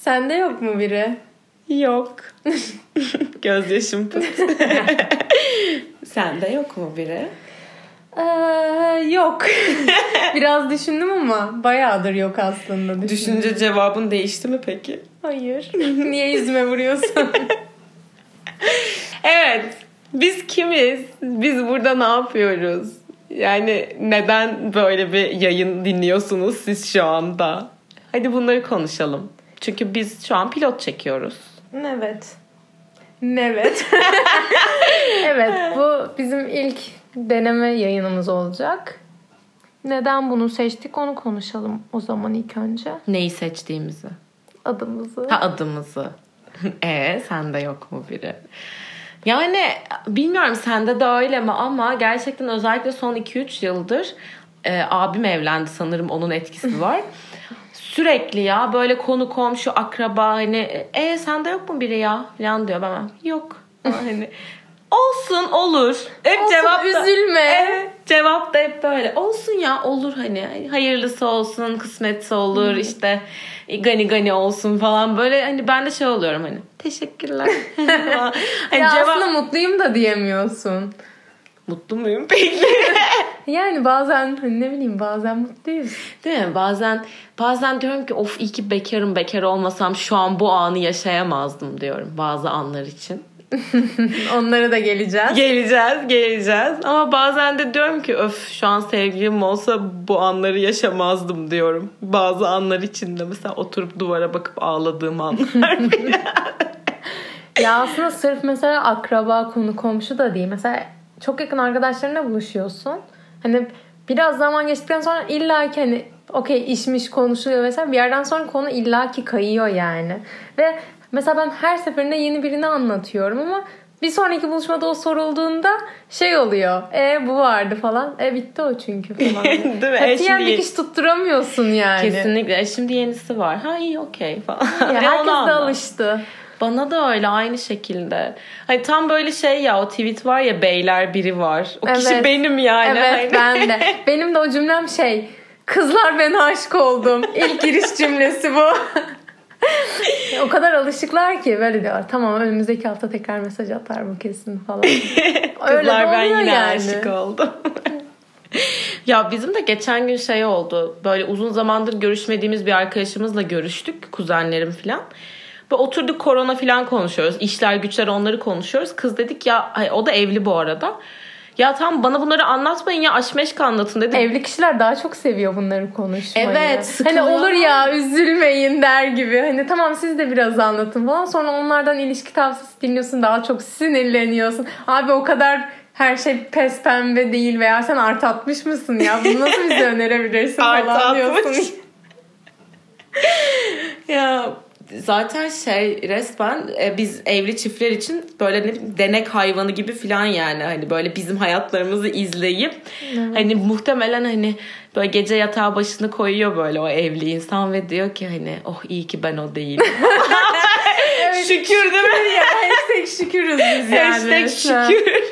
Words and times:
Sende 0.00 0.34
yok 0.34 0.62
mu 0.62 0.78
biri? 0.78 1.16
Yok. 1.68 2.16
Gözyaşım 3.42 4.08
pıt. 4.08 4.24
Sende 6.04 6.48
yok 6.48 6.76
mu 6.76 6.92
biri? 6.96 7.28
Ee, 8.16 8.22
yok. 9.10 9.46
Biraz 10.34 10.70
düşündüm 10.70 11.12
ama 11.12 11.64
bayağıdır 11.64 12.14
yok 12.14 12.38
aslında. 12.38 13.08
Düşünce 13.08 13.56
cevabın 13.56 14.10
değişti 14.10 14.48
mi 14.48 14.60
peki? 14.66 15.00
Hayır. 15.22 15.70
Niye 16.10 16.30
yüzüme 16.30 16.66
vuruyorsun? 16.66 17.30
evet. 19.24 19.76
Biz 20.12 20.46
kimiz? 20.46 21.00
Biz 21.22 21.66
burada 21.66 21.94
ne 21.94 22.04
yapıyoruz? 22.04 22.88
Yani 23.30 23.88
neden 24.00 24.74
böyle 24.74 25.12
bir 25.12 25.30
yayın 25.30 25.84
dinliyorsunuz 25.84 26.56
siz 26.56 26.86
şu 26.92 27.04
anda? 27.04 27.70
Hadi 28.12 28.32
bunları 28.32 28.62
konuşalım. 28.62 29.32
Çünkü 29.60 29.94
biz 29.94 30.26
şu 30.26 30.36
an 30.36 30.50
pilot 30.50 30.80
çekiyoruz. 30.80 31.36
Evet. 31.74 32.36
Evet. 33.22 33.86
evet 35.24 35.76
bu 35.76 36.18
bizim 36.18 36.48
ilk 36.48 36.78
deneme 37.16 37.68
yayınımız 37.68 38.28
olacak. 38.28 39.00
Neden 39.84 40.30
bunu 40.30 40.48
seçtik 40.48 40.98
onu 40.98 41.14
konuşalım 41.14 41.82
o 41.92 42.00
zaman 42.00 42.34
ilk 42.34 42.56
önce. 42.56 42.92
Neyi 43.08 43.30
seçtiğimizi. 43.30 44.08
Adımızı. 44.64 45.26
Ha 45.28 45.40
adımızı. 45.40 46.10
e 46.82 47.22
sende 47.28 47.58
yok 47.58 47.92
mu 47.92 48.04
biri? 48.10 48.34
Yani 49.24 49.64
bilmiyorum 50.06 50.54
sende 50.54 51.00
de 51.00 51.04
öyle 51.04 51.40
mi 51.40 51.52
ama 51.52 51.94
gerçekten 51.94 52.48
özellikle 52.48 52.92
son 52.92 53.16
2-3 53.16 53.66
yıldır 53.66 54.14
e, 54.64 54.82
abim 54.90 55.24
evlendi 55.24 55.70
sanırım 55.70 56.10
onun 56.10 56.30
etkisi 56.30 56.80
var. 56.80 57.00
Sürekli 57.90 58.40
ya 58.40 58.70
böyle 58.72 58.98
konu 58.98 59.28
komşu 59.28 59.70
akraba 59.70 60.26
hani 60.26 60.86
e 60.94 61.18
sende 61.18 61.50
yok 61.50 61.68
mu 61.68 61.80
biri 61.80 61.98
ya 61.98 62.24
falan 62.38 62.68
diyor 62.68 62.82
ben 62.82 63.10
yok. 63.28 63.56
Hani 63.82 64.30
olsun 64.90 65.52
olur. 65.52 65.96
Hep 66.22 66.40
Olsun, 66.40 66.54
cevap 66.54 66.84
da, 66.84 66.88
üzülme. 66.88 67.40
Evet, 67.40 67.90
cevap 68.06 68.54
da 68.54 68.58
hep 68.58 68.82
böyle. 68.82 69.12
Olsun 69.16 69.52
ya 69.52 69.82
olur 69.82 70.12
hani 70.12 70.68
hayırlısı 70.70 71.26
olsun, 71.26 71.78
kısmetse 71.78 72.34
olur 72.34 72.76
işte 72.76 73.20
gani 73.80 74.08
gani 74.08 74.32
olsun 74.32 74.78
falan 74.78 75.18
böyle 75.18 75.44
hani 75.44 75.68
ben 75.68 75.86
de 75.86 75.90
şey 75.90 76.06
oluyorum 76.06 76.42
hani 76.42 76.58
teşekkürler. 76.78 77.48
hani 78.70 78.80
ya 78.80 78.90
cevap... 78.94 79.08
aslında 79.08 79.26
mutluyum 79.26 79.78
da 79.78 79.94
diyemiyorsun. 79.94 80.94
Mutlu 81.66 81.96
muyum 81.96 82.26
peki? 82.28 82.66
Yani 83.46 83.84
bazen 83.84 84.38
ne 84.42 84.72
bileyim 84.72 84.98
bazen 85.00 85.38
mutluyuz. 85.38 85.96
Değil 86.24 86.38
mi? 86.38 86.54
Bazen 86.54 87.04
bazen 87.38 87.80
diyorum 87.80 88.06
ki 88.06 88.14
of 88.14 88.40
iyi 88.40 88.52
ki 88.52 88.70
bekarım 88.70 89.16
bekar 89.16 89.42
olmasam 89.42 89.96
şu 89.96 90.16
an 90.16 90.40
bu 90.40 90.52
anı 90.52 90.78
yaşayamazdım 90.78 91.80
diyorum 91.80 92.14
bazı 92.18 92.50
anlar 92.50 92.82
için. 92.82 93.22
Onlara 94.36 94.70
da 94.70 94.78
geleceğiz. 94.78 95.34
Geleceğiz, 95.34 96.08
geleceğiz. 96.08 96.78
Ama 96.84 97.12
bazen 97.12 97.58
de 97.58 97.74
diyorum 97.74 98.02
ki 98.02 98.16
öf 98.16 98.48
şu 98.48 98.66
an 98.66 98.80
sevgilim 98.80 99.42
olsa 99.42 99.78
bu 100.08 100.20
anları 100.20 100.58
yaşamazdım 100.58 101.50
diyorum. 101.50 101.90
Bazı 102.02 102.48
anlar 102.48 102.82
içinde 102.82 103.24
mesela 103.24 103.54
oturup 103.54 103.98
duvara 103.98 104.34
bakıp 104.34 104.62
ağladığım 104.62 105.20
anlar 105.20 105.48
ya 107.60 107.80
aslında 107.82 108.10
sırf 108.10 108.44
mesela 108.44 108.84
akraba, 108.84 109.50
konu, 109.50 109.76
komşu 109.76 110.18
da 110.18 110.34
değil. 110.34 110.48
Mesela 110.48 110.82
çok 111.20 111.40
yakın 111.40 111.58
arkadaşlarına 111.58 112.24
buluşuyorsun. 112.24 113.00
Hani 113.42 113.66
biraz 114.08 114.38
zaman 114.38 114.66
geçtikten 114.66 115.00
sonra 115.00 115.22
illa 115.28 115.70
ki 115.70 115.80
hani 115.80 116.04
okey 116.32 116.72
işmiş 116.72 117.10
konuşuluyor 117.10 117.62
vesaire 117.62 117.92
bir 117.92 117.96
yerden 117.96 118.22
sonra 118.22 118.46
konu 118.46 118.70
illaki 118.70 119.24
kayıyor 119.24 119.66
yani. 119.66 120.18
Ve 120.58 120.78
mesela 121.12 121.36
ben 121.36 121.50
her 121.50 121.76
seferinde 121.76 122.16
yeni 122.16 122.42
birini 122.42 122.66
anlatıyorum 122.66 123.38
ama 123.38 123.64
bir 124.02 124.10
sonraki 124.10 124.50
buluşmada 124.50 124.86
o 124.86 124.94
sorulduğunda 124.94 125.70
şey 126.10 126.36
oluyor. 126.36 126.82
E 126.94 127.26
bu 127.26 127.36
vardı 127.36 127.74
falan. 127.74 128.14
E 128.20 128.34
bitti 128.34 128.62
o 128.62 128.78
çünkü 128.78 129.14
falan. 129.14 129.44
Değil 129.82 129.92
mi? 129.92 129.98
Katiyen 129.98 130.38
şimdi... 130.38 130.52
dikiş 130.52 130.70
tutturamıyorsun 130.70 131.68
yani. 131.68 132.02
Kesinlikle. 132.02 132.58
E 132.58 132.66
şimdi 132.66 132.92
yenisi 132.92 133.38
var. 133.38 133.56
Ha 133.56 133.78
iyi 133.78 133.98
okey 133.98 134.40
falan. 134.40 134.66
Ya 134.80 135.02
herkes 135.02 135.26
de 135.26 135.52
alıştı. 135.52 136.20
Bana 136.60 136.90
da 136.90 137.10
öyle 137.10 137.28
aynı 137.28 137.58
şekilde. 137.58 138.34
Hani 138.66 138.82
tam 138.82 139.08
böyle 139.08 139.32
şey 139.32 139.62
ya 139.62 139.80
o 139.80 139.88
tweet 139.88 140.26
var 140.26 140.40
ya 140.40 140.62
beyler 140.62 141.14
biri 141.14 141.38
var. 141.38 141.68
O 141.82 141.88
evet. 141.88 141.98
kişi 141.98 142.24
benim 142.24 142.58
yani. 142.58 142.98
Evet 142.98 143.32
ben 143.34 143.68
de. 143.68 143.78
Benim 144.06 144.34
de 144.34 144.38
o 144.38 144.50
cümlem 144.50 144.88
şey 144.88 145.28
kızlar 145.66 146.18
ben 146.18 146.32
aşık 146.32 146.74
oldum. 146.74 147.22
İlk 147.34 147.62
giriş 147.62 147.96
cümlesi 147.96 148.54
bu. 148.54 148.64
o 150.44 150.48
kadar 150.48 150.72
alışıklar 150.72 151.42
ki 151.42 151.58
böyle 151.60 151.82
diyorlar. 151.82 152.08
Tamam 152.08 152.40
önümüzdeki 152.40 152.88
hafta 152.88 153.10
tekrar 153.10 153.38
mesaj 153.38 153.70
atar 153.70 154.08
bu 154.08 154.18
kesin 154.18 154.58
falan. 154.58 154.80
Kızlar 155.66 156.12
ben 156.12 156.24
yine 156.24 156.50
yani. 156.50 156.80
aşık 156.80 157.06
oldum. 157.06 157.50
ya 159.06 159.30
bizim 159.30 159.54
de 159.54 159.60
geçen 159.60 160.06
gün 160.06 160.16
şey 160.16 160.44
oldu. 160.44 160.96
Böyle 161.04 161.24
uzun 161.24 161.50
zamandır 161.50 162.00
görüşmediğimiz 162.00 162.66
bir 162.66 162.72
arkadaşımızla 162.72 163.42
görüştük. 163.42 164.12
Kuzenlerim 164.12 164.72
falan. 164.72 165.02
Ve 165.72 165.74
oturduk 165.74 166.20
korona 166.20 166.54
falan 166.54 166.86
konuşuyoruz. 166.86 167.36
İşler 167.40 167.76
güçler 167.76 168.06
onları 168.06 168.38
konuşuyoruz. 168.38 168.96
Kız 168.96 169.16
dedik 169.16 169.46
ya 169.46 169.72
o 169.92 170.06
da 170.06 170.10
evli 170.10 170.44
bu 170.44 170.56
arada. 170.56 170.96
Ya 171.58 171.74
tam 171.74 172.02
bana 172.02 172.20
bunları 172.20 172.44
anlatmayın 172.44 173.02
ya 173.02 173.12
aşk 173.12 173.34
meşk 173.34 173.60
anlatın 173.60 174.00
dedim. 174.00 174.20
Evli 174.20 174.42
kişiler 174.42 174.78
daha 174.78 174.96
çok 174.96 175.16
seviyor 175.16 175.56
bunları 175.56 175.92
konuşmayı. 175.92 176.48
Evet. 176.50 177.00
Hani 177.04 177.22
olur 177.22 177.50
ya 177.50 177.92
üzülmeyin 177.92 178.82
der 178.82 179.04
gibi. 179.04 179.40
Hani 179.40 179.66
tamam 179.66 179.94
siz 179.94 180.18
de 180.18 180.30
biraz 180.30 180.58
anlatın 180.58 181.06
falan. 181.06 181.24
Sonra 181.24 181.50
onlardan 181.50 181.98
ilişki 181.98 182.32
tavsiyesi 182.32 182.80
dinliyorsun 182.82 183.22
daha 183.22 183.42
çok 183.42 183.62
sinirleniyorsun. 183.62 184.66
Abi 184.86 185.12
o 185.12 185.24
kadar 185.24 185.68
her 185.94 186.16
şey 186.16 186.44
pes 186.44 186.82
pembe 186.82 187.32
değil 187.32 187.58
veya 187.58 187.82
sen 187.82 187.96
art 187.96 188.24
atmış 188.24 188.66
mısın 188.66 188.98
ya? 188.98 189.20
Bunu 189.24 189.40
nasıl 189.40 189.64
bize 189.70 189.84
önerebilirsin 189.84 190.56
falan 190.56 191.16
diyorsun. 191.16 191.64
ya 194.08 194.46
zaten 194.98 195.48
şey 195.48 196.08
resmen 196.08 196.70
e, 196.80 196.96
biz 196.96 197.22
evli 197.26 197.56
çiftler 197.56 197.90
için 197.90 198.24
böyle 198.40 198.66
ne 198.66 198.98
denek 198.98 199.28
hayvanı 199.28 199.70
gibi 199.70 199.92
falan 199.92 200.24
yani 200.24 200.62
hani 200.62 200.90
böyle 200.90 201.16
bizim 201.16 201.36
hayatlarımızı 201.36 202.08
izleyip 202.08 202.74
evet. 203.14 203.36
hani 203.36 203.54
muhtemelen 203.54 204.24
hani 204.24 204.54
böyle 204.96 205.06
gece 205.06 205.34
yatağı 205.34 205.74
başını 205.74 206.10
koyuyor 206.10 206.56
böyle 206.56 206.80
o 206.80 206.88
evli 206.88 207.30
insan 207.30 207.72
ve 207.72 207.88
diyor 207.88 208.14
ki 208.14 208.26
hani 208.28 208.58
oh 208.64 208.82
iyi 208.88 209.06
ki 209.06 209.22
ben 209.22 209.36
o 209.36 209.54
değilim. 209.54 209.86
evet, 211.20 211.36
şükür 211.48 211.92
değil 211.92 212.04
mi? 212.04 212.34
ya 212.36 212.44
hashtag 212.44 213.18
şükürüz 213.18 213.58
biz 213.58 213.90
yani. 213.90 214.10
Hashtag 214.10 214.48
şükür. 214.48 215.24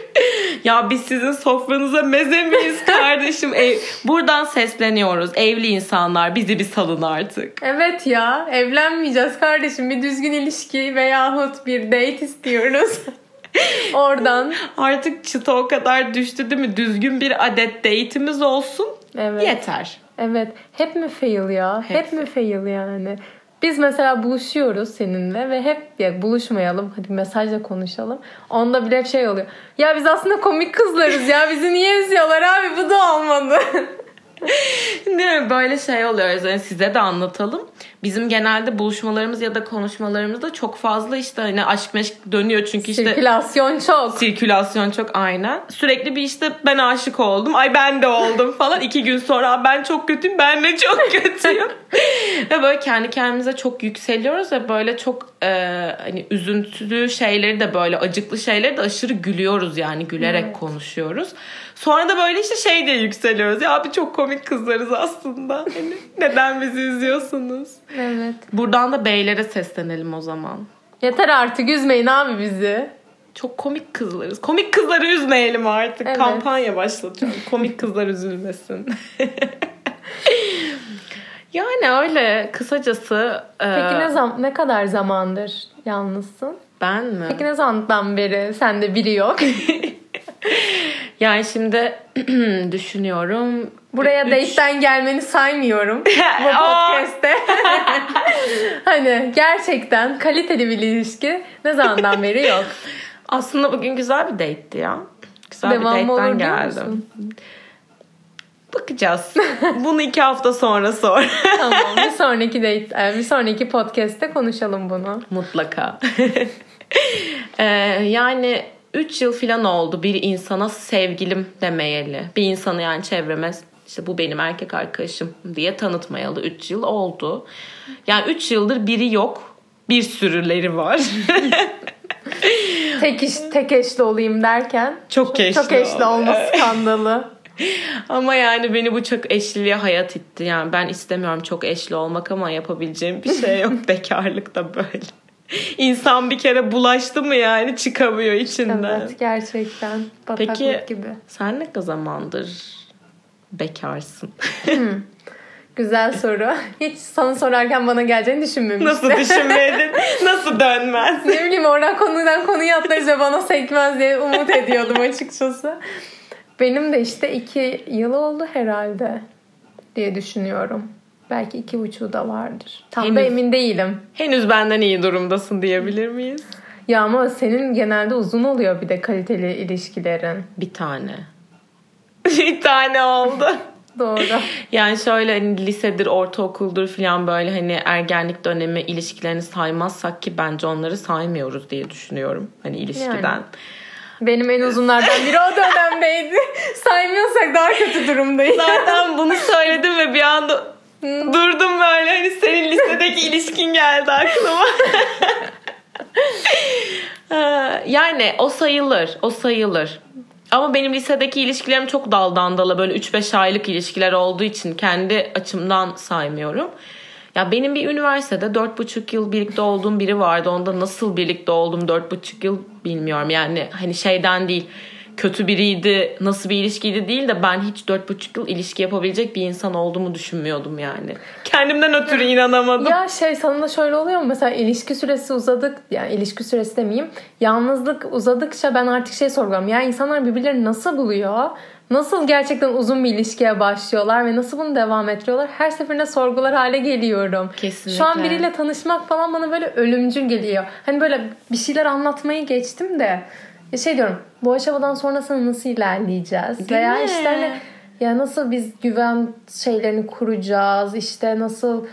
Ya 0.64 0.90
biz 0.90 1.00
sizin 1.00 1.32
sofranıza 1.32 2.02
meze 2.02 2.42
miyiz 2.44 2.84
kardeşim? 2.86 3.54
Ev, 3.54 3.78
buradan 4.04 4.44
sesleniyoruz. 4.44 5.30
Evli 5.34 5.66
insanlar 5.66 6.34
bizi 6.34 6.58
bir 6.58 6.64
salın 6.64 7.02
artık. 7.02 7.62
Evet 7.62 8.06
ya 8.06 8.48
evlenmeyeceğiz 8.52 9.40
kardeşim. 9.40 9.90
Bir 9.90 10.02
düzgün 10.02 10.32
ilişki 10.32 10.94
veyahut 10.94 11.66
bir 11.66 11.86
date 11.86 12.18
istiyoruz. 12.20 13.00
Oradan. 13.94 14.54
Artık 14.76 15.24
çıta 15.24 15.56
o 15.56 15.68
kadar 15.68 16.14
düştü 16.14 16.50
değil 16.50 16.60
mi? 16.60 16.76
Düzgün 16.76 17.20
bir 17.20 17.46
adet 17.46 17.76
date'imiz 17.84 18.42
olsun. 18.42 18.88
Evet. 19.18 19.42
Yeter. 19.42 19.98
Evet. 20.18 20.48
Hep 20.72 20.96
mi 20.96 21.08
fail 21.08 21.50
ya? 21.50 21.84
Hep, 21.88 21.96
hep 21.96 22.12
mi 22.12 22.26
fail 22.26 22.66
yani? 22.66 23.16
Biz 23.62 23.78
mesela 23.78 24.22
buluşuyoruz 24.22 24.88
seninle 24.88 25.50
ve 25.50 25.62
hep 25.62 25.82
ya 25.98 26.22
buluşmayalım 26.22 26.92
hadi 26.96 27.12
mesajla 27.12 27.62
konuşalım. 27.62 28.18
Onda 28.50 28.86
bile 28.86 28.98
hep 28.98 29.06
şey 29.06 29.28
oluyor. 29.28 29.46
Ya 29.78 29.96
biz 29.96 30.06
aslında 30.06 30.40
komik 30.40 30.74
kızlarız 30.74 31.28
ya 31.28 31.50
bizi 31.50 31.74
niye 31.74 32.04
üzüyorlar 32.04 32.42
abi 32.42 32.76
bu 32.76 32.90
da 32.90 33.14
olmadı. 33.14 33.58
Değil 35.06 35.42
mi? 35.42 35.50
Böyle 35.50 35.78
şey 35.78 36.06
oluyor. 36.06 36.28
Yani 36.28 36.60
size 36.60 36.94
de 36.94 37.00
anlatalım. 37.00 37.68
Bizim 38.02 38.28
genelde 38.28 38.78
buluşmalarımız 38.78 39.42
ya 39.42 39.54
da 39.54 39.64
konuşmalarımızda 39.64 40.52
çok 40.52 40.76
fazla 40.76 41.16
işte 41.16 41.42
hani 41.42 41.64
aşk 41.64 41.94
meşk 41.94 42.14
dönüyor 42.32 42.64
çünkü 42.64 42.90
işte 42.90 43.04
sirkülasyon 43.04 43.78
çok. 43.78 44.18
Sirkülasyon 44.18 44.90
çok 44.90 45.10
aynen. 45.16 45.60
Sürekli 45.68 46.16
bir 46.16 46.22
işte 46.22 46.52
ben 46.66 46.78
aşık 46.78 47.20
oldum. 47.20 47.54
Ay 47.54 47.74
ben 47.74 48.02
de 48.02 48.08
oldum 48.08 48.52
falan. 48.58 48.80
iki 48.80 49.04
gün 49.04 49.18
sonra 49.18 49.64
ben 49.64 49.82
çok 49.82 50.08
kötüyüm. 50.08 50.38
Ben 50.38 50.64
de 50.64 50.76
çok 50.76 50.98
kötüyüm. 51.12 51.68
ve 52.50 52.62
böyle 52.62 52.80
kendi 52.80 53.10
kendimize 53.10 53.56
çok 53.56 53.82
yükseliyoruz 53.82 54.52
ve 54.52 54.68
böyle 54.68 54.96
çok 54.96 55.28
e, 55.42 55.48
hani 56.02 56.26
üzüntülü 56.30 57.10
şeyleri 57.10 57.60
de 57.60 57.74
böyle 57.74 57.98
acıklı 57.98 58.38
şeyleri 58.38 58.76
de 58.76 58.80
aşırı 58.80 59.12
gülüyoruz 59.12 59.78
yani 59.78 60.04
gülerek 60.04 60.44
evet. 60.44 60.58
konuşuyoruz. 60.58 61.28
Sonra 61.78 62.08
da 62.08 62.16
böyle 62.16 62.40
işte 62.40 62.56
şey 62.56 62.86
diye 62.86 62.96
yükseliyoruz. 62.96 63.62
Ya 63.62 63.74
abi 63.74 63.92
çok 63.92 64.14
komik 64.16 64.46
kızlarız 64.46 64.92
aslında. 64.92 65.56
Hani 65.56 65.94
neden 66.18 66.60
bizi 66.60 66.80
üzüyorsunuz? 66.80 67.68
Evet. 67.98 68.34
Buradan 68.52 68.92
da 68.92 69.04
beylere 69.04 69.44
seslenelim 69.44 70.14
o 70.14 70.20
zaman. 70.20 70.58
Yeter 71.02 71.28
artık 71.28 71.68
üzmeyin 71.68 72.06
abi 72.06 72.42
bizi. 72.42 72.90
Çok 73.34 73.58
komik 73.58 73.94
kızlarız. 73.94 74.40
Komik 74.40 74.72
kızları 74.72 75.06
üzmeyelim 75.06 75.66
artık. 75.66 76.06
Evet. 76.06 76.18
Kampanya 76.18 76.76
başlatacağım. 76.76 77.32
komik 77.50 77.78
kızlar 77.78 78.06
üzülmesin. 78.06 78.86
yani 79.18 79.30
Yani 81.82 81.90
öyle 81.90 82.50
kısacası. 82.52 83.44
Peki 83.58 83.94
e, 83.94 83.98
ne 83.98 84.08
zam 84.08 84.36
ne 84.38 84.54
kadar 84.54 84.84
zamandır 84.86 85.52
yalnızsın? 85.86 86.56
Ben 86.80 87.04
mi? 87.04 87.26
Peki 87.28 87.44
ne 87.44 87.54
zamandan 87.54 88.16
beri 88.16 88.54
sende 88.54 88.94
biri 88.94 89.14
yok? 89.14 89.36
Yani 91.20 91.44
şimdi 91.44 91.98
düşünüyorum. 92.72 93.70
Buraya 93.92 94.24
Üç- 94.24 94.30
date'den 94.32 94.80
gelmeni 94.80 95.22
saymıyorum 95.22 95.98
bu 96.40 96.44
podcast'te. 96.44 97.34
hani 98.84 99.32
gerçekten 99.34 100.18
kaliteli 100.18 100.70
bir 100.70 100.78
ilişki 100.78 101.42
ne 101.64 101.74
zamandan 101.74 102.22
beri 102.22 102.46
yok. 102.46 102.64
Aslında 103.28 103.72
bugün 103.72 103.96
güzel 103.96 104.26
bir 104.26 104.32
date'ti 104.32 104.78
ya. 104.78 104.98
Güzel 105.50 105.70
Devamı 105.70 106.02
bir 106.02 106.08
date'den 106.08 106.38
geldim. 106.38 107.06
Bakacağız. 108.74 109.34
Bunu 109.76 110.02
iki 110.02 110.20
hafta 110.22 110.52
sonra 110.52 110.92
sor. 110.92 111.24
Tamam 111.58 111.96
bir 111.96 112.10
sonraki 112.10 112.62
date, 112.62 113.08
e, 113.08 113.18
bir 113.18 113.22
sonraki 113.22 113.68
podcast'te 113.68 114.30
konuşalım 114.30 114.90
bunu. 114.90 115.22
Mutlaka. 115.30 115.98
Ee, 117.58 117.64
yani 118.02 118.64
3 118.98 119.22
yıl 119.22 119.32
falan 119.32 119.64
oldu 119.64 120.02
bir 120.02 120.22
insana 120.22 120.68
sevgilim 120.68 121.46
demeyeli. 121.60 122.24
Bir 122.36 122.42
insanı 122.42 122.82
yani 122.82 123.02
çevreme 123.02 123.50
işte 123.86 124.06
bu 124.06 124.18
benim 124.18 124.40
erkek 124.40 124.74
arkadaşım 124.74 125.34
diye 125.54 125.76
tanıtmayalı 125.76 126.42
3 126.42 126.70
yıl 126.70 126.82
oldu. 126.82 127.46
Yani 128.06 128.32
3 128.32 128.50
yıldır 128.50 128.86
biri 128.86 129.14
yok. 129.14 129.56
Bir 129.88 130.02
sürüleri 130.02 130.76
var. 130.76 131.00
Tek 133.00 133.22
iş, 133.22 133.34
tek 133.52 133.72
eşli 133.72 134.02
olayım 134.02 134.42
derken 134.42 135.00
Çok 135.08 135.40
eşli 135.40 135.62
çok 135.62 135.72
eşli 135.72 136.04
olma 136.04 136.34
skandalı. 136.34 137.30
ama 138.08 138.34
yani 138.34 138.74
beni 138.74 138.92
bu 138.92 139.02
çok 139.02 139.32
eşliliğe 139.32 139.74
hayat 139.74 140.16
itti. 140.16 140.44
Yani 140.44 140.72
ben 140.72 140.88
istemiyorum 140.88 141.42
çok 141.42 141.64
eşli 141.64 141.94
olmak 141.94 142.30
ama 142.30 142.50
yapabileceğim 142.50 143.22
bir 143.24 143.34
şey 143.34 143.60
yok. 143.60 143.72
Bekarlıkta 143.88 144.74
böyle. 144.74 145.00
İnsan 145.78 146.30
bir 146.30 146.38
kere 146.38 146.72
bulaştı 146.72 147.22
mı 147.22 147.34
yani 147.34 147.76
çıkamıyor 147.76 148.34
içinden. 148.34 149.00
Evet 149.00 149.18
gerçekten 149.18 150.00
bataklık 150.28 150.48
Peki 150.58 150.84
gibi. 150.88 151.08
sen 151.26 151.60
ne 151.60 151.82
zamandır 151.82 152.48
bekarsın? 153.52 154.30
Güzel 155.76 156.12
soru. 156.12 156.54
Hiç 156.80 156.98
sana 156.98 157.34
sorarken 157.34 157.86
bana 157.86 158.02
geleceğini 158.02 158.42
düşünmemiştim. 158.42 158.88
Nasıl 158.88 159.10
düşünmedin? 159.20 159.92
Nasıl 160.24 160.60
dönmez? 160.60 161.26
ne 161.26 161.44
bileyim 161.44 161.64
oradan 161.64 161.96
konudan 161.98 162.46
konuya 162.46 162.78
atlarız 162.78 163.06
ve 163.06 163.20
bana 163.20 163.42
sekmez 163.42 163.98
diye 163.98 164.18
umut 164.18 164.50
ediyordum 164.50 165.00
açıkçası. 165.00 165.74
Benim 166.60 166.92
de 166.92 167.00
işte 167.00 167.32
iki 167.32 167.84
yıl 167.86 168.12
oldu 168.12 168.46
herhalde 168.52 169.20
diye 169.96 170.14
düşünüyorum. 170.14 170.92
Belki 171.30 171.58
iki 171.58 171.78
buçuğu 171.78 172.12
da 172.12 172.28
vardır. 172.28 172.84
Tam 172.90 173.04
da 173.04 173.20
Henüz. 173.20 173.32
emin 173.32 173.52
değilim. 173.52 174.00
Henüz 174.14 174.48
benden 174.48 174.80
iyi 174.80 175.02
durumdasın 175.02 175.62
diyebilir 175.62 176.08
miyiz? 176.08 176.44
Ya 176.88 177.02
ama 177.02 177.28
senin 177.28 177.74
genelde 177.74 178.14
uzun 178.14 178.44
oluyor 178.44 178.80
bir 178.80 178.88
de 178.88 179.00
kaliteli 179.00 179.52
ilişkilerin. 179.52 180.44
Bir 180.56 180.72
tane. 180.72 181.14
bir 182.26 182.60
tane 182.60 183.02
oldu. 183.02 183.46
Doğru. 183.98 184.40
Yani 184.72 184.98
şöyle 184.98 185.38
hani 185.38 185.66
lisedir, 185.66 186.06
ortaokuldur 186.06 186.88
falan 186.88 187.26
böyle 187.26 187.50
hani 187.50 187.78
ergenlik 187.84 188.44
dönemi 188.44 188.80
ilişkilerini 188.80 189.42
saymazsak 189.42 190.22
ki 190.22 190.38
bence 190.38 190.66
onları 190.66 190.96
saymıyoruz 190.96 191.70
diye 191.70 191.90
düşünüyorum. 191.90 192.50
Hani 192.62 192.78
ilişkiden. 192.78 193.22
Yani. 193.22 193.42
Benim 194.20 194.50
en 194.50 194.60
uzunlardan 194.60 195.26
biri 195.26 195.36
o 195.38 195.56
dönemdeydi. 195.56 196.36
Saymıyorsak 196.74 197.54
daha 197.54 197.72
kötü 197.72 198.06
durumdayız. 198.06 198.56
Zaten 198.56 199.18
bunu 199.18 199.34
söyledim 199.34 199.98
ve 199.98 200.14
bir 200.14 200.20
anda 200.22 200.77
durdum 201.02 201.80
böyle 201.80 202.10
hani 202.10 202.30
senin 202.30 202.72
lisedeki 202.72 203.20
ilişkin 203.28 203.72
geldi 203.72 204.12
aklıma. 204.12 204.64
Yani 207.86 208.34
o 208.38 208.48
sayılır, 208.48 209.18
o 209.22 209.30
sayılır. 209.30 210.00
Ama 210.50 210.74
benim 210.74 210.94
lisedeki 210.94 211.40
ilişkilerim 211.40 211.86
çok 211.86 212.12
daldan 212.12 212.58
dala 212.58 212.78
böyle 212.78 212.94
3-5 212.94 213.36
aylık 213.36 213.68
ilişkiler 213.68 214.12
olduğu 214.12 214.44
için 214.44 214.74
kendi 214.74 215.32
açımdan 215.34 215.94
saymıyorum. 215.96 216.70
Ya 217.34 217.50
benim 217.50 217.74
bir 217.74 217.88
üniversitede 217.88 218.46
4,5 218.46 219.14
yıl 219.14 219.32
birlikte 219.32 219.60
olduğum 219.60 220.00
biri 220.00 220.18
vardı. 220.18 220.50
Onda 220.50 220.80
nasıl 220.80 221.16
birlikte 221.16 221.52
oldum 221.52 221.80
4,5 221.80 222.46
yıl 222.46 222.58
bilmiyorum. 222.84 223.30
Yani 223.30 223.68
hani 223.70 223.94
şeyden 223.94 224.48
değil 224.48 224.66
kötü 225.18 225.46
biriydi, 225.46 226.16
nasıl 226.20 226.48
bir 226.48 226.56
ilişkiydi 226.56 227.08
değil 227.08 227.28
de 227.28 227.42
ben 227.42 227.60
hiç 227.60 227.82
4,5 227.82 228.38
yıl 228.38 228.48
ilişki 228.48 228.82
yapabilecek 228.82 229.36
bir 229.36 229.42
insan 229.42 229.74
olduğumu 229.74 230.14
düşünmüyordum 230.14 230.78
yani. 230.78 231.14
Kendimden 231.44 231.94
ötürü 231.94 232.22
inanamadım. 232.22 232.86
Ya 232.90 233.08
şey 233.08 233.36
sana 233.36 233.62
da 233.62 233.68
şöyle 233.68 233.96
oluyor 233.96 234.20
mu? 234.20 234.26
Mesela 234.26 234.50
ilişki 234.50 234.94
süresi 234.94 235.32
uzadık 235.32 235.78
yani 235.90 236.14
ilişki 236.14 236.44
süresi 236.44 236.76
demeyeyim. 236.76 237.10
Yalnızlık 237.40 238.06
uzadıkça 238.12 238.74
ben 238.74 238.86
artık 238.86 239.14
şey 239.14 239.30
sorguluyorum. 239.30 239.68
Ya 239.68 239.82
insanlar 239.82 240.26
birbirlerini 240.26 240.64
nasıl 240.64 240.96
buluyor? 240.96 241.50
Nasıl 241.90 242.26
gerçekten 242.26 242.68
uzun 242.68 243.04
bir 243.04 243.14
ilişkiye 243.14 243.60
başlıyorlar 243.60 244.26
ve 244.26 244.36
nasıl 244.36 244.58
bunu 244.58 244.74
devam 244.74 245.08
ettiriyorlar? 245.08 245.48
Her 245.58 245.70
seferinde 245.70 246.06
sorgular 246.06 246.54
hale 246.54 246.78
geliyorum. 246.78 247.50
Kesinlikle. 247.56 247.98
Şu 247.98 248.04
an 248.04 248.22
biriyle 248.22 248.52
tanışmak 248.52 249.08
falan 249.08 249.32
bana 249.32 249.50
böyle 249.50 249.66
ölümcül 249.66 250.28
geliyor. 250.28 250.64
Hani 250.86 251.00
böyle 251.00 251.20
bir 251.50 251.56
şeyler 251.56 251.86
anlatmayı 251.86 252.46
geçtim 252.46 252.98
de 252.98 253.20
şey 253.76 253.96
diyorum 253.96 254.16
bu 254.42 254.52
aşamadan 254.52 254.94
sonrasını 254.94 255.46
nasıl 255.46 255.70
ilerleyeceğiz? 255.70 256.58
Değil 256.58 256.70
Veya 256.70 256.94
mi? 256.94 257.04
işte 257.04 257.24
hani 257.24 257.50
ya 258.00 258.18
nasıl 258.18 258.50
biz 258.50 258.80
güven 258.80 259.28
şeylerini 259.64 260.06
kuracağız? 260.06 260.94
İşte 260.94 261.38
nasıl 261.38 261.84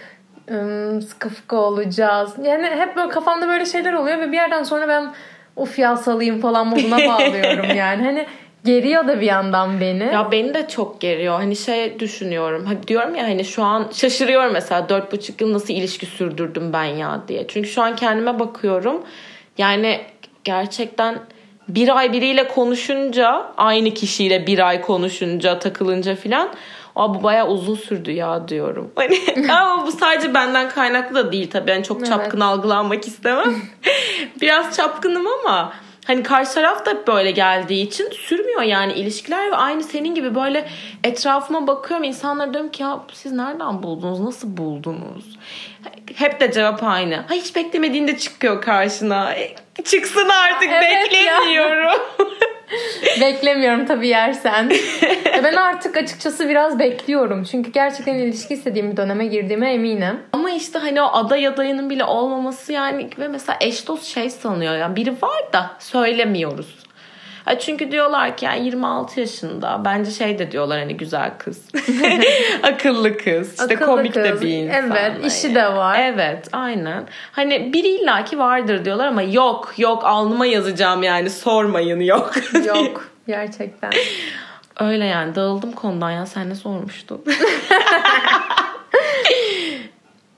ım, 0.52 1.02
sıkı 1.02 1.30
fıkı 1.30 1.56
olacağız? 1.56 2.34
Yani 2.44 2.68
hep 2.68 2.96
böyle 2.96 3.10
kafamda 3.10 3.48
böyle 3.48 3.66
şeyler 3.66 3.94
oluyor 3.94 4.20
ve 4.20 4.28
bir 4.28 4.38
yerden 4.38 4.64
sonra 4.64 4.88
ben 4.88 5.14
of 5.56 5.80
ya 5.80 5.98
salayım 5.98 6.42
falan 6.42 6.68
moduna 6.68 6.98
bağlıyorum 7.10 7.76
yani. 7.76 8.04
Hani 8.04 8.26
geriyor 8.66 9.08
da 9.08 9.22
bir 9.22 9.26
yandan 9.26 9.82
beni. 9.82 10.04
Ya 10.04 10.32
beni 10.32 10.54
de 10.54 10.68
çok 10.68 11.02
geriyor. 11.02 11.36
Hani 11.36 11.56
şey 11.56 12.00
düşünüyorum. 12.00 12.66
Hani 12.66 12.88
diyorum 12.88 13.16
ya 13.16 13.24
hani 13.24 13.46
şu 13.46 13.64
an 13.64 13.88
şaşırıyorum 13.94 14.54
mesela 14.54 14.90
dört 14.90 15.12
buçuk 15.12 15.42
yıl 15.42 15.54
nasıl 15.54 15.74
ilişki 15.74 16.06
sürdürdüm 16.06 16.74
ben 16.74 16.84
ya 16.84 17.22
diye. 17.28 17.48
Çünkü 17.48 17.70
şu 17.70 17.82
an 17.82 17.96
kendime 17.96 18.40
bakıyorum. 18.40 19.04
Yani 19.58 20.02
gerçekten 20.44 21.20
bir 21.68 21.98
ay 21.98 22.14
biriyle 22.14 22.48
konuşunca 22.48 23.52
aynı 23.58 23.92
kişiyle 23.94 24.48
bir 24.48 24.68
ay 24.68 24.82
konuşunca 24.82 25.60
takılınca 25.60 26.16
filan 26.16 26.50
Aa, 26.96 27.14
bu 27.14 27.24
bayağı 27.24 27.48
uzun 27.48 27.76
sürdü 27.76 28.12
ya 28.12 28.48
diyorum. 28.48 28.92
Hani, 28.96 29.18
ama 29.52 29.88
bu 29.88 29.92
sadece 29.92 30.34
benden 30.34 30.70
kaynaklı 30.70 31.16
da 31.16 31.32
değil 31.32 31.50
tabii. 31.52 31.72
Yani 31.72 31.84
çok 31.84 31.98
Evet. 31.98 32.08
çapkın 32.10 32.40
algılanmak 32.40 33.08
istemem. 33.08 33.56
Biraz 34.42 34.76
çapkınım 34.78 35.26
ama 35.28 35.74
hani 36.06 36.24
karşı 36.24 36.54
taraf 36.54 36.86
da 36.86 37.08
böyle 37.08 37.32
geldiği 37.32 37.88
için 37.88 38.10
sürmüyor 38.10 38.62
yani 38.62 38.94
ilişkiler 38.94 39.52
ve 39.52 39.56
aynı 39.56 39.84
senin 39.84 40.16
gibi 40.16 40.36
böyle 40.36 40.68
etrafıma 41.04 41.68
bakıyorum 41.68 42.04
insanlara 42.04 42.54
diyorum 42.54 42.72
ki 42.72 42.84
ya 42.84 43.00
siz 43.14 43.32
nereden 43.32 43.84
buldunuz? 43.84 44.20
Nasıl 44.20 44.58
buldunuz? 44.58 45.26
Hep 46.16 46.40
de 46.40 46.52
cevap 46.52 46.84
aynı. 46.84 47.16
Ha, 47.16 47.34
hiç 47.34 47.56
beklemediğinde 47.56 48.18
çıkıyor 48.18 48.62
karşına. 48.62 49.34
E, 49.34 49.56
çıksın 49.84 50.30
artık 50.30 50.70
Evet 50.72 51.12
beklemiyorum 51.12 52.02
Beklemiyorum 53.22 53.86
tabii 53.86 54.08
yersen. 54.08 54.72
Ben 55.44 55.54
artık 55.54 55.98
açıkçası 55.98 56.50
biraz 56.50 56.80
bekliyorum. 56.80 57.44
Çünkü 57.44 57.72
gerçekten 57.72 58.16
ilişki 58.16 58.54
istediğim 58.54 58.92
bir 58.92 58.98
döneme 58.98 59.26
girdiğime 59.26 59.74
eminim. 59.74 60.20
ama 60.34 60.52
işte 60.52 60.80
hani 60.80 61.02
o 61.02 61.06
aday 61.06 61.48
adayının 61.48 61.90
bile 61.90 62.04
olmaması 62.04 62.74
yani 62.74 63.10
ve 63.20 63.28
mesela 63.28 63.58
eş 63.62 63.88
dost 63.88 64.04
şey 64.04 64.30
sanıyor 64.30 64.78
yani 64.78 64.96
biri 64.96 65.12
var 65.22 65.54
da 65.54 65.72
söylemiyoruz 65.80 66.85
çünkü 67.60 67.92
diyorlar 67.92 68.38
ki 68.38 68.46
yani 68.46 68.66
26 68.66 69.20
yaşında 69.20 69.82
bence 69.86 70.12
şey 70.12 70.40
de 70.40 70.52
diyorlar 70.52 70.80
hani 70.80 70.98
güzel 70.98 71.32
kız. 71.38 71.62
Akıllı 72.64 73.18
kız. 73.18 73.52
işte 73.54 73.64
Akıllı 73.76 73.86
komik 73.86 74.14
kız. 74.14 74.24
de 74.24 74.42
bir 74.42 74.48
insan. 74.50 74.76
Evet, 74.92 75.12
Hani. 75.16 75.28
işi 75.28 75.56
de 75.56 75.66
var. 75.76 76.00
Evet 76.00 76.48
aynen. 76.52 77.04
Hani 77.32 77.74
biri 77.74 77.88
illaki 77.88 78.40
vardır 78.40 78.86
diyorlar 78.86 79.08
ama 79.08 79.22
yok 79.22 79.74
yok 79.78 80.06
alnıma 80.06 80.46
yazacağım 80.46 81.04
yani 81.04 81.30
sormayın 81.30 82.00
yok. 82.00 82.34
Yok 82.66 83.08
gerçekten. 83.28 83.92
Öyle 84.80 85.06
yani 85.06 85.36
dağıldım 85.36 85.72
konudan 85.72 86.12
ya 86.12 86.26
sen 86.26 86.50
ne 86.50 86.56
sormuştun? 86.56 87.22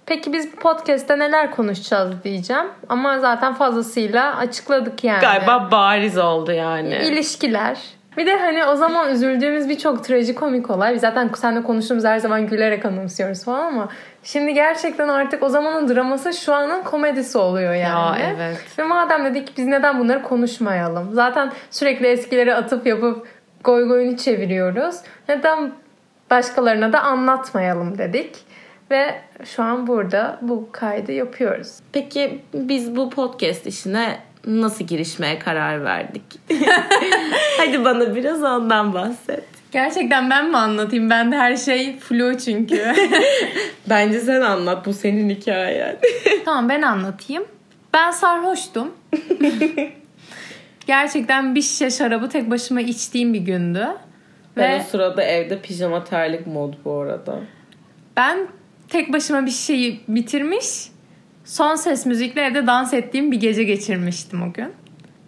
Peki 0.07 0.33
biz 0.33 0.53
bu 0.53 0.55
podcast'te 0.55 1.19
neler 1.19 1.51
konuşacağız 1.51 2.23
diyeceğim. 2.23 2.65
Ama 2.89 3.19
zaten 3.19 3.53
fazlasıyla 3.53 4.37
açıkladık 4.37 5.03
yani. 5.03 5.21
Galiba 5.21 5.67
bariz 5.71 6.17
oldu 6.17 6.51
yani. 6.51 6.95
İlişkiler. 6.95 7.77
Bir 8.17 8.25
de 8.25 8.39
hani 8.39 8.65
o 8.65 8.75
zaman 8.75 9.09
üzüldüğümüz 9.09 9.69
birçok 9.69 10.03
trajikomik 10.03 10.69
olay. 10.69 10.93
Biz 10.93 11.01
zaten 11.01 11.29
seninle 11.35 11.63
konuştuğumuz 11.63 12.03
her 12.03 12.17
zaman 12.19 12.47
gülerek 12.47 12.85
anımsıyoruz 12.85 13.43
falan 13.43 13.65
ama 13.67 13.89
şimdi 14.23 14.53
gerçekten 14.53 15.07
artık 15.07 15.43
o 15.43 15.49
zamanın 15.49 15.95
draması 15.95 16.33
şu 16.33 16.53
anın 16.53 16.83
komedisi 16.83 17.37
oluyor 17.37 17.73
yani. 17.73 18.21
Ya 18.21 18.33
evet. 18.35 18.79
Ve 18.79 18.83
madem 18.83 19.25
dedik 19.25 19.57
biz 19.57 19.65
neden 19.65 19.99
bunları 19.99 20.21
konuşmayalım? 20.21 21.13
Zaten 21.13 21.51
sürekli 21.71 22.07
eskileri 22.07 22.55
atıp 22.55 22.87
yapıp 22.87 23.27
goy 23.63 23.87
goyunu 23.87 24.17
çeviriyoruz. 24.17 24.95
Neden 25.29 25.71
başkalarına 26.31 26.93
da 26.93 27.01
anlatmayalım 27.01 27.97
dedik. 27.97 28.46
Ve 28.91 29.21
şu 29.45 29.63
an 29.63 29.87
burada 29.87 30.39
bu 30.41 30.69
kaydı 30.71 31.11
yapıyoruz. 31.11 31.67
Peki 31.93 32.41
biz 32.53 32.95
bu 32.95 33.09
podcast 33.09 33.67
işine 33.67 34.19
nasıl 34.45 34.85
girişmeye 34.85 35.39
karar 35.39 35.83
verdik? 35.83 36.23
Hadi 37.57 37.85
bana 37.85 38.15
biraz 38.15 38.43
ondan 38.43 38.93
bahset. 38.93 39.43
Gerçekten 39.71 40.29
ben 40.29 40.49
mi 40.49 40.57
anlatayım? 40.57 41.09
Ben 41.09 41.31
de 41.31 41.35
her 41.35 41.55
şey 41.57 41.99
flu 41.99 42.37
çünkü. 42.37 42.93
Bence 43.89 44.19
sen 44.19 44.41
anlat 44.41 44.85
bu 44.85 44.93
senin 44.93 45.29
hikayen. 45.29 45.97
tamam 46.45 46.69
ben 46.69 46.81
anlatayım. 46.81 47.45
Ben 47.93 48.11
sarhoştum. 48.11 48.91
Gerçekten 50.87 51.55
bir 51.55 51.61
şişe 51.61 51.89
şarabı 51.89 52.29
tek 52.29 52.49
başıma 52.49 52.81
içtiğim 52.81 53.33
bir 53.33 53.39
gündü. 53.39 53.87
Ben 54.57 54.71
Ve 54.71 54.81
o 54.81 54.83
sırada 54.83 55.23
evde 55.23 55.59
pijama 55.61 56.03
terlik 56.03 56.47
mod 56.47 56.73
bu 56.85 56.93
arada. 56.99 57.39
ben 58.17 58.47
tek 58.89 59.13
başıma 59.13 59.45
bir 59.45 59.51
şişeyi 59.51 59.99
bitirmiş. 60.07 60.89
Son 61.45 61.75
ses 61.75 62.05
müzikle 62.05 62.41
evde 62.41 62.67
dans 62.67 62.93
ettiğim 62.93 63.31
bir 63.31 63.39
gece 63.39 63.63
geçirmiştim 63.63 64.41
o 64.41 64.53
gün. 64.53 64.73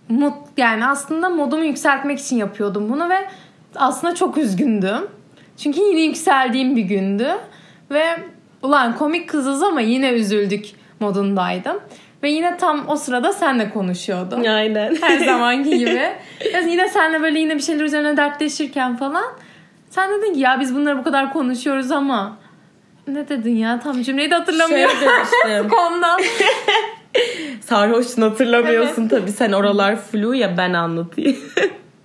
Mut, 0.09 0.33
yani 0.57 0.85
aslında 0.85 1.29
modumu 1.29 1.63
yükseltmek 1.63 2.19
için 2.19 2.37
yapıyordum 2.37 2.89
bunu 2.89 3.09
ve 3.09 3.27
aslında 3.75 4.15
çok 4.15 4.37
üzgündüm. 4.37 5.07
Çünkü 5.57 5.79
yine 5.79 6.01
yükseldiğim 6.01 6.75
bir 6.75 6.81
gündü. 6.81 7.27
Ve 7.91 8.05
ulan 8.61 8.97
komik 8.97 9.29
kızız 9.29 9.63
ama 9.63 9.81
yine 9.81 10.09
üzüldük 10.09 10.65
modundaydım. 10.99 11.79
Ve 12.23 12.29
yine 12.29 12.57
tam 12.57 12.85
o 12.87 12.95
sırada 12.95 13.33
senle 13.33 13.69
konuşuyordum. 13.69 14.41
Aynen. 14.47 14.95
Her 15.01 15.19
zamanki 15.25 15.77
gibi. 15.77 16.09
Yani 16.53 16.71
yine 16.71 16.89
senle 16.89 17.21
böyle 17.21 17.39
yine 17.39 17.55
bir 17.55 17.61
şeyler 17.61 17.83
üzerine 17.83 18.17
dertleşirken 18.17 18.97
falan. 18.97 19.25
Sen 19.89 20.09
dedin 20.11 20.33
ki 20.33 20.39
ya 20.39 20.59
biz 20.59 20.75
bunları 20.75 20.97
bu 20.97 21.03
kadar 21.03 21.33
konuşuyoruz 21.33 21.91
ama 21.91 22.37
ne 23.13 23.29
dedin 23.29 23.55
ya? 23.55 23.79
Tam 23.79 24.01
cümleyi 24.01 24.31
de 24.31 24.35
hatırlamıyorum. 24.35 24.95
Şey 24.99 25.07
demiştim. 25.09 25.77
Ondan. 25.79 26.21
Sarhoşsun 27.61 28.21
hatırlamıyorsun 28.21 29.07
tabii. 29.07 29.31
Sen 29.31 29.51
oralar 29.51 29.95
flu 30.01 30.35
ya 30.35 30.57
ben 30.57 30.73
anlatayım. 30.73 31.37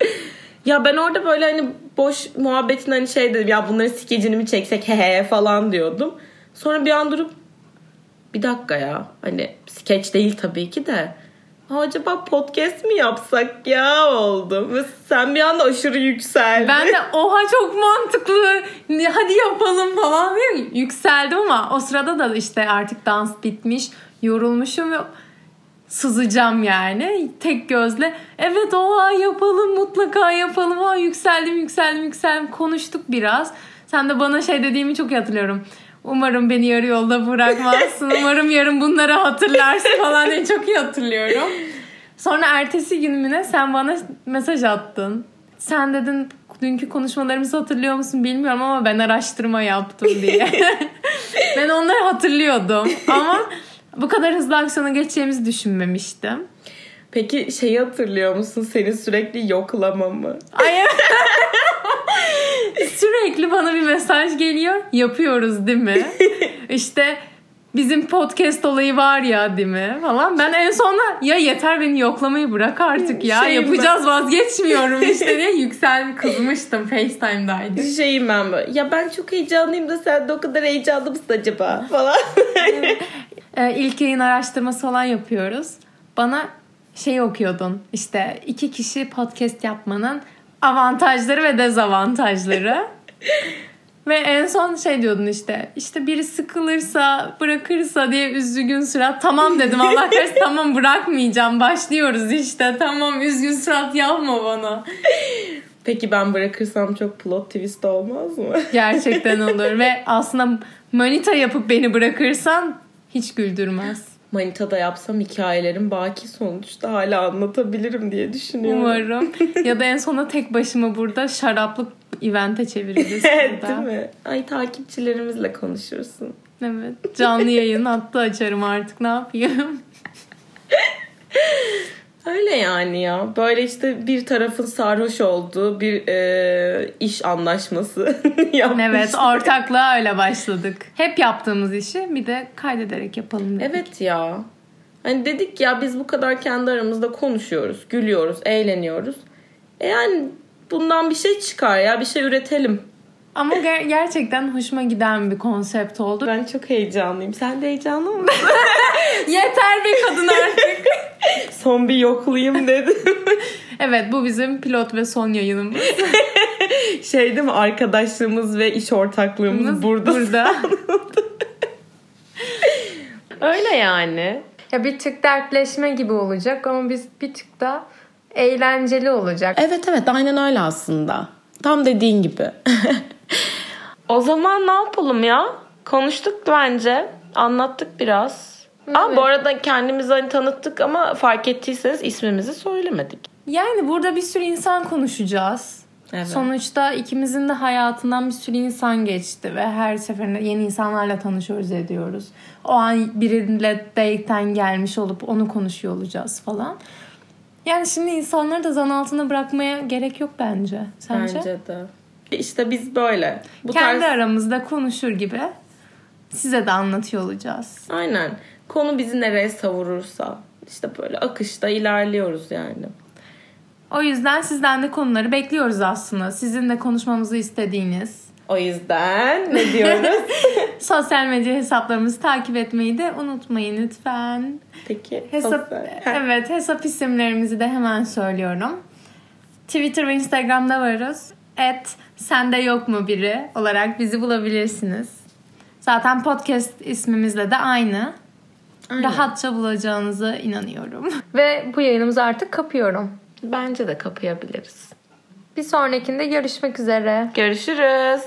ya 0.66 0.84
ben 0.84 0.96
orada 0.96 1.24
böyle 1.24 1.44
hani 1.44 1.68
boş 1.96 2.26
muhabbetin 2.36 2.92
hani 2.92 3.08
şey 3.08 3.34
dedim 3.34 3.48
ya 3.48 3.66
bunların 3.68 3.92
skecini 3.92 4.36
mi 4.36 4.46
çeksek 4.46 4.88
he 4.88 4.96
he 4.96 5.24
falan 5.24 5.72
diyordum. 5.72 6.14
Sonra 6.54 6.84
bir 6.84 6.90
an 6.90 7.12
durup 7.12 7.30
bir 8.34 8.42
dakika 8.42 8.76
ya 8.76 9.06
hani 9.22 9.50
skeç 9.66 10.14
değil 10.14 10.36
tabii 10.40 10.70
ki 10.70 10.86
de 10.86 10.92
"Aa, 10.94 11.14
acaba 11.70 12.24
podcast 12.24 12.84
mi 12.84 12.94
yapsak 12.94 13.66
ya 13.66 14.06
oldum. 14.06 14.74
Ve 14.74 14.84
sen 15.08 15.34
bir 15.34 15.40
anda 15.40 15.64
aşırı 15.64 15.98
yükseldin. 15.98 16.68
Ben 16.68 16.86
de 16.88 16.98
oha 17.12 17.48
çok 17.50 17.74
mantıklı. 17.78 18.62
Hadi 19.12 19.32
yapalım 19.32 19.96
falan 19.96 20.36
diye 20.36 20.66
yükseldim 20.72 21.38
ama 21.38 21.70
o 21.72 21.80
sırada 21.80 22.18
da 22.18 22.34
işte 22.34 22.68
artık 22.68 23.06
dans 23.06 23.30
bitmiş. 23.42 23.90
Yorulmuşum 24.22 24.92
ve 24.92 24.96
sızacağım 25.88 26.62
yani. 26.62 27.30
Tek 27.40 27.68
gözle 27.68 28.14
evet 28.38 28.74
oha 28.74 29.10
yapalım 29.10 29.74
mutlaka 29.74 30.32
yapalım. 30.32 30.78
Ha 30.78 30.96
yükseldim 30.96 31.56
yükseldim 31.56 32.02
yükseldim. 32.02 32.50
Konuştuk 32.50 33.02
biraz. 33.08 33.54
Sen 33.86 34.08
de 34.08 34.20
bana 34.20 34.42
şey 34.42 34.62
dediğimi 34.62 34.94
çok 34.94 35.12
hatırlıyorum. 35.12 35.66
Umarım 36.04 36.50
beni 36.50 36.66
yarı 36.66 36.86
yolda 36.86 37.26
bırakmazsın. 37.26 38.10
Umarım 38.20 38.50
yarın 38.50 38.80
bunları 38.80 39.12
hatırlarsın 39.12 39.98
falan 39.98 40.30
diye 40.30 40.46
çok 40.46 40.68
iyi 40.68 40.76
hatırlıyorum. 40.76 41.48
Sonra 42.16 42.46
ertesi 42.46 43.00
gününe 43.00 43.44
sen 43.44 43.74
bana 43.74 43.96
mesaj 44.26 44.64
attın. 44.64 45.24
Sen 45.58 45.94
dedin 45.94 46.28
dünkü 46.62 46.88
konuşmalarımızı 46.88 47.56
hatırlıyor 47.56 47.94
musun 47.94 48.24
bilmiyorum 48.24 48.62
ama 48.62 48.84
ben 48.84 48.98
araştırma 48.98 49.62
yaptım 49.62 50.08
diye. 50.22 50.48
ben 51.56 51.68
onları 51.68 52.04
hatırlıyordum 52.04 52.88
ama 53.08 53.40
bu 53.96 54.08
kadar 54.08 54.34
hızlı 54.34 54.56
aksiyona 54.56 54.88
geçeceğimizi 54.88 55.46
düşünmemiştim. 55.46 56.46
Peki 57.10 57.52
şeyi 57.52 57.78
hatırlıyor 57.78 58.36
musun? 58.36 58.62
Seni 58.72 58.92
sürekli 58.92 59.52
yoklamamı. 59.52 60.38
Ay 60.52 60.72
sürekli 62.74 63.50
bana 63.50 63.74
bir 63.74 63.82
mesaj 63.82 64.38
geliyor. 64.38 64.74
Yapıyoruz 64.92 65.66
değil 65.66 65.78
mi? 65.78 66.06
İşte 66.68 67.16
bizim 67.76 68.06
podcast 68.06 68.64
olayı 68.64 68.96
var 68.96 69.20
ya 69.20 69.56
değil 69.56 69.68
mi 69.68 69.98
falan. 70.02 70.38
Ben 70.38 70.52
en 70.52 70.70
sonunda 70.70 71.02
ya 71.22 71.36
yeter 71.36 71.80
beni 71.80 72.00
yoklamayı 72.00 72.52
bırak 72.52 72.80
artık 72.80 73.24
ya. 73.24 73.42
Şey 73.42 73.54
Yapacağız 73.54 74.06
vazgeçmiyorum 74.06 75.02
işte 75.10 75.36
diye 75.38 75.52
yüksel 75.52 76.16
kızmıştım 76.16 76.86
FaceTime'daydı. 76.86 77.82
Şeyim 77.82 78.28
ben 78.28 78.52
böyle. 78.52 78.78
Ya 78.78 78.92
ben 78.92 79.08
çok 79.08 79.32
heyecanlıyım 79.32 79.88
da 79.88 79.98
sen 79.98 80.28
de 80.28 80.32
o 80.32 80.40
kadar 80.40 80.64
heyecanlı 80.64 81.10
mısın 81.10 81.24
acaba? 81.28 81.86
Falan. 81.90 82.16
Ee, 83.56 83.74
ilk 83.76 84.00
yayın 84.00 84.18
araştırması 84.18 84.80
falan 84.80 85.04
yapıyoruz. 85.04 85.68
Bana 86.16 86.48
şey 86.94 87.20
okuyordun 87.20 87.82
işte 87.92 88.40
iki 88.46 88.70
kişi 88.70 89.10
podcast 89.10 89.64
yapmanın 89.64 90.22
avantajları 90.64 91.42
ve 91.42 91.58
dezavantajları. 91.58 92.86
ve 94.06 94.14
en 94.16 94.46
son 94.46 94.76
şey 94.76 95.02
diyordun 95.02 95.26
işte 95.26 95.72
işte 95.76 96.06
biri 96.06 96.24
sıkılırsa 96.24 97.36
bırakırsa 97.40 98.12
diye 98.12 98.30
üzgün 98.30 98.80
surat 98.80 99.22
tamam 99.22 99.58
dedim 99.58 99.80
Allah 99.80 100.10
kahretsin 100.10 100.40
tamam 100.40 100.74
bırakmayacağım 100.74 101.60
başlıyoruz 101.60 102.32
işte 102.32 102.76
tamam 102.78 103.22
üzgün 103.22 103.52
surat 103.52 103.94
yapma 103.94 104.44
bana. 104.44 104.84
Peki 105.84 106.10
ben 106.10 106.34
bırakırsam 106.34 106.94
çok 106.94 107.18
plot 107.18 107.46
twist 107.46 107.84
olmaz 107.84 108.38
mı? 108.38 108.44
Gerçekten 108.72 109.40
olur 109.40 109.78
ve 109.78 110.02
aslında 110.06 110.58
manita 110.92 111.34
yapıp 111.34 111.70
beni 111.70 111.94
bırakırsan 111.94 112.76
hiç 113.14 113.34
güldürmez. 113.34 114.13
Manita'da 114.34 114.78
yapsam 114.78 115.20
hikayelerim 115.20 115.90
baki 115.90 116.28
sonuçta 116.28 116.92
hala 116.92 117.28
anlatabilirim 117.28 118.12
diye 118.12 118.32
düşünüyorum. 118.32 118.80
Umarım. 118.80 119.32
ya 119.64 119.80
da 119.80 119.84
en 119.84 119.96
sona 119.96 120.28
tek 120.28 120.54
başıma 120.54 120.96
burada 120.96 121.28
şaraplık 121.28 121.92
evente 122.22 122.66
çeviririz. 122.66 123.24
Evet 123.34 123.62
değil 123.62 123.78
mi? 123.78 124.10
Ay 124.24 124.46
takipçilerimizle 124.46 125.52
konuşursun. 125.52 126.32
Evet. 126.62 127.16
Canlı 127.16 127.50
yayın 127.50 127.84
hattı 127.84 128.18
açarım 128.18 128.64
artık 128.64 129.00
ne 129.00 129.08
yapayım. 129.08 129.52
Öyle 132.26 132.56
yani 132.56 133.02
ya. 133.02 133.28
Böyle 133.36 133.62
işte 133.62 134.06
bir 134.06 134.26
tarafın 134.26 134.66
sarhoş 134.66 135.20
olduğu 135.20 135.80
bir 135.80 136.08
e, 136.08 136.90
iş 137.00 137.24
anlaşması 137.24 138.16
yapmış. 138.52 138.84
evet 138.88 139.14
ortaklığa 139.14 139.96
öyle 139.96 140.18
başladık. 140.18 140.76
Hep 140.94 141.18
yaptığımız 141.18 141.74
işi 141.74 142.14
bir 142.14 142.26
de 142.26 142.46
kaydederek 142.56 143.16
yapalım 143.16 143.60
dedik. 143.60 143.70
Evet 143.74 144.00
ya. 144.00 144.44
Hani 145.02 145.24
dedik 145.24 145.60
ya 145.60 145.80
biz 145.82 145.98
bu 145.98 146.06
kadar 146.06 146.40
kendi 146.40 146.70
aramızda 146.70 147.12
konuşuyoruz, 147.12 147.86
gülüyoruz, 147.88 148.38
eğleniyoruz. 148.44 149.16
E 149.80 149.88
yani 149.88 150.28
bundan 150.70 151.10
bir 151.10 151.14
şey 151.14 151.40
çıkar 151.40 151.78
ya, 151.78 152.00
bir 152.00 152.04
şey 152.04 152.22
üretelim. 152.22 152.82
Ama 153.34 153.54
ger- 153.54 153.88
gerçekten 153.88 154.54
hoşuma 154.54 154.82
giden 154.82 155.30
bir 155.30 155.38
konsept 155.38 156.00
oldu. 156.00 156.26
Ben 156.26 156.44
çok 156.44 156.70
heyecanlıyım. 156.70 157.34
Sen 157.34 157.62
de 157.62 157.66
heyecanlı 157.66 158.10
mısın? 158.10 158.48
Yeter 159.28 159.84
be 159.84 159.88
kadın 160.08 160.28
artık. 160.28 160.86
Son 161.50 161.88
bir 161.88 161.96
yoklayayım 161.96 162.66
dedim. 162.66 162.96
evet 163.80 164.12
bu 164.12 164.24
bizim 164.24 164.60
pilot 164.60 164.94
ve 164.94 165.04
son 165.04 165.32
yayınımız. 165.32 165.82
şey 167.02 167.36
değil 167.36 167.44
mi? 167.44 167.52
Arkadaşlığımız 167.52 168.58
ve 168.58 168.74
iş 168.74 168.92
ortaklığımız 168.92 169.82
burada. 169.82 170.14
Burada. 170.14 170.54
Öyle 173.40 173.76
yani. 173.76 174.42
ya 174.72 174.84
bir 174.84 174.98
tık 174.98 175.22
dertleşme 175.22 175.90
gibi 175.90 176.12
olacak 176.12 176.66
ama 176.66 176.90
biz 176.90 177.08
bir 177.20 177.34
tık 177.34 177.60
da 177.60 177.84
eğlenceli 178.34 179.10
olacak. 179.10 179.58
Evet 179.60 179.88
evet 179.88 180.08
aynen 180.08 180.36
öyle 180.36 180.60
aslında. 180.60 181.28
Tam 181.62 181.86
dediğin 181.86 182.22
gibi. 182.22 182.50
O 184.08 184.20
zaman 184.20 184.66
ne 184.66 184.72
yapalım 184.72 185.24
ya? 185.24 185.46
Konuştuk 185.84 186.34
bence. 186.46 187.10
Anlattık 187.34 188.00
biraz. 188.00 188.54
Aa, 188.94 189.06
Evet. 189.06 189.16
bu 189.16 189.22
arada 189.22 189.62
kendimizi 189.62 190.08
hani 190.12 190.28
tanıttık 190.28 190.80
ama 190.80 191.14
fark 191.14 191.48
ettiyseniz 191.48 192.02
ismimizi 192.02 192.54
söylemedik. 192.54 193.18
Yani 193.46 193.88
burada 193.88 194.16
bir 194.16 194.22
sürü 194.22 194.44
insan 194.44 194.84
konuşacağız. 194.84 195.84
Evet. 196.12 196.26
Sonuçta 196.26 196.92
ikimizin 196.92 197.48
de 197.48 197.52
hayatından 197.52 198.26
bir 198.26 198.32
sürü 198.32 198.56
insan 198.56 199.04
geçti 199.04 199.54
ve 199.54 199.66
her 199.66 199.96
seferinde 199.96 200.38
yeni 200.38 200.64
insanlarla 200.64 201.18
tanışıyoruz 201.18 201.72
ediyoruz. 201.72 202.28
O 202.64 202.72
an 202.72 203.20
biriyle 203.20 203.86
date'ten 203.96 204.54
gelmiş 204.54 204.98
olup 204.98 205.28
onu 205.28 205.48
konuşuyor 205.48 205.96
olacağız 205.96 206.40
falan. 206.40 206.76
Yani 207.66 207.86
şimdi 207.86 208.10
insanları 208.10 208.64
da 208.64 208.72
zan 208.72 208.90
altında 208.90 209.30
bırakmaya 209.30 209.80
gerek 209.80 210.20
yok 210.20 210.30
bence. 210.38 210.80
Sence? 210.98 211.34
Bence 211.34 211.58
de. 211.66 211.86
İşte 212.38 212.70
biz 212.70 212.94
böyle. 212.96 213.42
Bu 213.64 213.72
Kendi 213.72 214.00
tarz... 214.00 214.12
aramızda 214.12 214.64
konuşur 214.64 215.08
gibi 215.08 215.40
size 216.30 216.66
de 216.66 216.70
anlatıyor 216.72 217.22
olacağız. 217.22 217.78
Aynen. 217.90 218.30
Konu 218.68 218.98
bizi 218.98 219.20
nereye 219.20 219.48
savurursa. 219.48 220.38
işte 220.68 220.88
böyle 220.98 221.18
akışta 221.18 221.68
ilerliyoruz 221.68 222.50
yani. 222.50 222.86
O 223.90 224.02
yüzden 224.02 224.40
sizden 224.40 224.82
de 224.82 224.90
konuları 224.90 225.32
bekliyoruz 225.32 225.80
aslında. 225.80 226.30
Sizin 226.30 226.68
de 226.68 226.78
konuşmamızı 226.78 227.36
istediğiniz. 227.36 228.24
O 228.48 228.56
yüzden 228.56 229.54
ne 229.54 229.72
diyoruz? 229.72 230.20
Sosyal 230.78 231.26
medya 231.26 231.54
hesaplarımızı 231.54 232.20
takip 232.20 232.56
etmeyi 232.56 232.98
de 232.98 233.12
unutmayın 233.12 233.82
lütfen. 233.82 234.60
Peki. 234.88 235.24
Hesap, 235.30 235.72
evet 236.06 236.50
hesap 236.50 236.84
isimlerimizi 236.84 237.60
de 237.60 237.68
hemen 237.68 238.04
söylüyorum. 238.04 238.80
Twitter 239.66 240.08
ve 240.08 240.14
Instagram'da 240.14 240.80
varız. 240.80 241.32
Et 241.56 241.96
sende 242.16 242.56
yok 242.56 242.88
mu 242.88 243.08
biri 243.08 243.50
olarak 243.54 243.98
bizi 243.98 244.20
bulabilirsiniz. 244.20 245.08
Zaten 245.80 246.22
podcast 246.22 246.80
ismimizle 246.80 247.50
de 247.50 247.56
aynı. 247.56 248.12
Aynen. 248.90 249.02
Rahatça 249.02 249.54
bulacağınıza 249.54 250.36
inanıyorum. 250.36 251.08
Ve 251.34 251.72
bu 251.76 251.80
yayınımızı 251.80 252.22
artık 252.22 252.52
kapıyorum. 252.52 253.10
Bence 253.42 253.88
de 253.88 253.98
kapayabiliriz. 253.98 254.88
Bir 255.56 255.62
sonrakinde 255.62 256.26
görüşmek 256.26 256.80
üzere. 256.80 257.30
Görüşürüz. 257.34 258.22